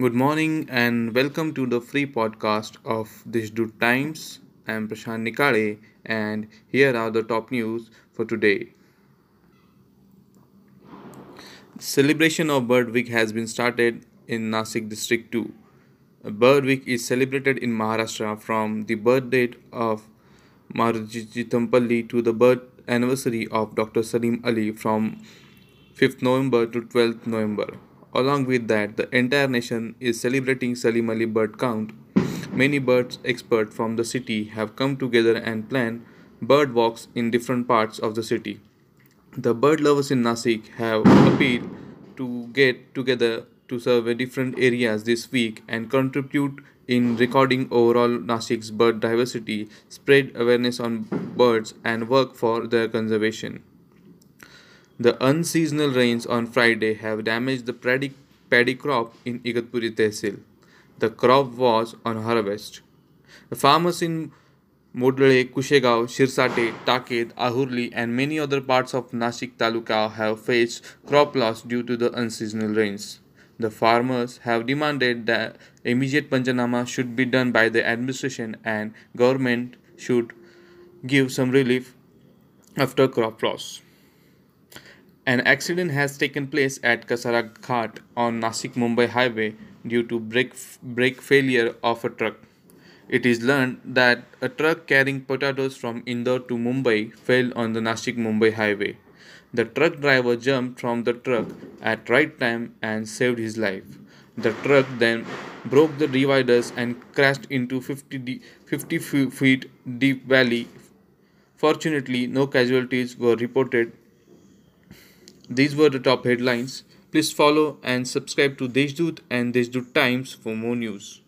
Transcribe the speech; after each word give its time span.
Good 0.00 0.14
morning 0.14 0.70
and 0.70 1.14
welcome 1.14 1.52
to 1.52 1.66
the 1.66 1.78
free 1.78 2.06
podcast 2.06 2.78
of 2.82 3.10
Deshdoot 3.30 3.78
Times. 3.78 4.40
I 4.66 4.72
am 4.72 4.88
Prashant 4.88 5.28
Nikale 5.28 5.80
and 6.06 6.48
here 6.66 6.96
are 6.96 7.10
the 7.10 7.22
top 7.22 7.50
news 7.50 7.90
for 8.10 8.24
today. 8.24 8.68
Celebration 11.78 12.48
of 12.48 12.66
Bird 12.66 12.92
Week 12.92 13.08
has 13.08 13.34
been 13.34 13.46
started 13.46 14.06
in 14.26 14.50
Nasik 14.50 14.88
district 14.88 15.30
too. 15.30 15.52
Bird 16.24 16.64
Week 16.64 16.84
is 16.86 17.06
celebrated 17.06 17.58
in 17.58 17.76
Maharashtra 17.76 18.40
from 18.40 18.86
the 18.86 18.94
birth 18.94 19.28
date 19.28 19.56
of 19.74 20.08
Chitampalli 20.74 22.08
to 22.08 22.22
the 22.22 22.32
birth 22.32 22.62
anniversary 22.88 23.46
of 23.48 23.74
Dr. 23.74 24.02
Salim 24.02 24.40
Ali 24.42 24.72
from 24.72 25.22
5th 25.94 26.22
November 26.22 26.66
to 26.66 26.80
12th 26.80 27.26
November. 27.26 27.74
Along 28.14 28.44
with 28.44 28.68
that, 28.68 28.96
the 28.96 29.08
entire 29.16 29.48
nation 29.48 29.94
is 29.98 30.20
celebrating 30.20 30.74
Salim 30.74 31.08
Ali 31.08 31.24
bird 31.24 31.58
count. 31.58 31.92
Many 32.52 32.78
birds 32.78 33.18
experts 33.24 33.74
from 33.74 33.96
the 33.96 34.04
city 34.04 34.44
have 34.44 34.76
come 34.76 34.96
together 34.98 35.36
and 35.36 35.68
planned 35.68 36.04
bird 36.42 36.74
walks 36.74 37.08
in 37.14 37.30
different 37.30 37.66
parts 37.66 37.98
of 37.98 38.14
the 38.14 38.22
city. 38.22 38.60
The 39.36 39.54
bird 39.54 39.80
lovers 39.80 40.10
in 40.10 40.22
Nasik 40.22 40.68
have 40.76 41.06
appealed 41.06 41.70
to 42.18 42.48
get 42.52 42.94
together 42.94 43.44
to 43.68 43.80
survey 43.80 44.12
different 44.12 44.58
areas 44.58 45.04
this 45.04 45.32
week 45.32 45.62
and 45.66 45.90
contribute 45.90 46.62
in 46.86 47.16
recording 47.16 47.68
overall 47.70 48.18
Nasik's 48.18 48.70
bird 48.70 49.00
diversity, 49.00 49.70
spread 49.88 50.32
awareness 50.34 50.78
on 50.80 51.04
birds, 51.36 51.72
and 51.82 52.10
work 52.10 52.34
for 52.34 52.66
their 52.66 52.88
conservation. 52.88 53.62
The 55.02 55.16
unseasonal 55.20 55.90
rains 55.90 56.26
on 56.26 56.46
Friday 56.46 56.94
have 56.94 57.24
damaged 57.24 57.66
the 57.66 57.72
paddy, 57.72 58.12
paddy 58.48 58.76
crop 58.76 59.12
in 59.24 59.40
Igatpuri 59.40 59.90
Tehsil. 59.96 60.38
The 61.00 61.10
crop 61.10 61.54
was 61.54 61.96
on 62.04 62.22
harvest. 62.22 62.82
The 63.50 63.56
farmers 63.56 64.00
in 64.00 64.30
Modle, 64.94 65.42
Kushegaon, 65.56 66.06
Shirsate, 66.06 66.72
Taked, 66.86 67.34
Ahurli, 67.34 67.90
and 67.92 68.14
many 68.14 68.38
other 68.38 68.60
parts 68.60 68.94
of 68.94 69.10
Nashik 69.10 69.56
Taluka 69.56 70.12
have 70.12 70.40
faced 70.40 70.84
crop 71.04 71.34
loss 71.34 71.62
due 71.62 71.82
to 71.82 71.96
the 71.96 72.12
unseasonal 72.12 72.72
rains. 72.72 73.18
The 73.58 73.72
farmers 73.72 74.38
have 74.44 74.66
demanded 74.66 75.26
that 75.26 75.56
immediate 75.84 76.30
Panchanama 76.30 76.86
should 76.86 77.16
be 77.16 77.24
done 77.24 77.50
by 77.50 77.68
the 77.68 77.84
administration 77.84 78.56
and 78.64 78.94
government 79.16 79.74
should 79.96 80.32
give 81.04 81.32
some 81.32 81.50
relief 81.50 81.96
after 82.76 83.08
crop 83.08 83.42
loss. 83.42 83.82
An 85.26 85.40
accident 85.40 85.90
has 85.90 86.16
taken 86.16 86.46
place 86.46 86.78
at 86.84 87.08
Kasara 87.08 87.52
Ghat 87.60 87.98
on 88.16 88.40
Nasik 88.40 88.74
Mumbai 88.74 89.08
highway 89.08 89.56
due 89.84 90.04
to 90.04 90.20
brake, 90.20 90.54
brake 90.80 91.20
failure 91.20 91.74
of 91.82 92.04
a 92.04 92.08
truck. 92.08 92.36
It 93.08 93.26
is 93.26 93.42
learned 93.42 93.80
that 93.84 94.24
a 94.40 94.48
truck 94.48 94.86
carrying 94.86 95.22
potatoes 95.22 95.76
from 95.76 96.04
Indore 96.06 96.38
to 96.40 96.56
Mumbai 96.56 97.12
fell 97.14 97.52
on 97.56 97.72
the 97.72 97.80
Nasik 97.80 98.16
Mumbai 98.16 98.52
highway. 98.54 98.96
The 99.52 99.64
truck 99.64 100.00
driver 100.00 100.36
jumped 100.36 100.80
from 100.80 101.02
the 101.04 101.14
truck 101.14 101.48
at 101.82 102.08
right 102.08 102.38
time 102.38 102.74
and 102.80 103.08
saved 103.08 103.38
his 103.38 103.58
life. 103.58 103.84
The 104.38 104.52
truck 104.62 104.86
then 104.98 105.26
broke 105.64 105.98
the 105.98 106.06
dividers 106.06 106.72
and 106.76 107.00
crashed 107.14 107.46
into 107.50 107.80
50, 107.80 108.18
de- 108.18 108.40
50 108.66 108.98
feet 108.98 109.68
deep 109.98 110.26
valley. 110.26 110.68
Fortunately, 111.56 112.26
no 112.26 112.46
casualties 112.46 113.16
were 113.16 113.36
reported 113.36 113.92
these 115.48 115.74
were 115.76 115.90
the 115.90 115.98
top 115.98 116.24
headlines. 116.24 116.84
Please 117.10 117.30
follow 117.32 117.78
and 117.82 118.08
subscribe 118.08 118.56
to 118.58 118.68
Deshdoot 118.68 119.20
and 119.28 119.52
Deshdoot 119.52 119.92
Times 119.92 120.32
for 120.32 120.56
more 120.56 120.76
news. 120.76 121.20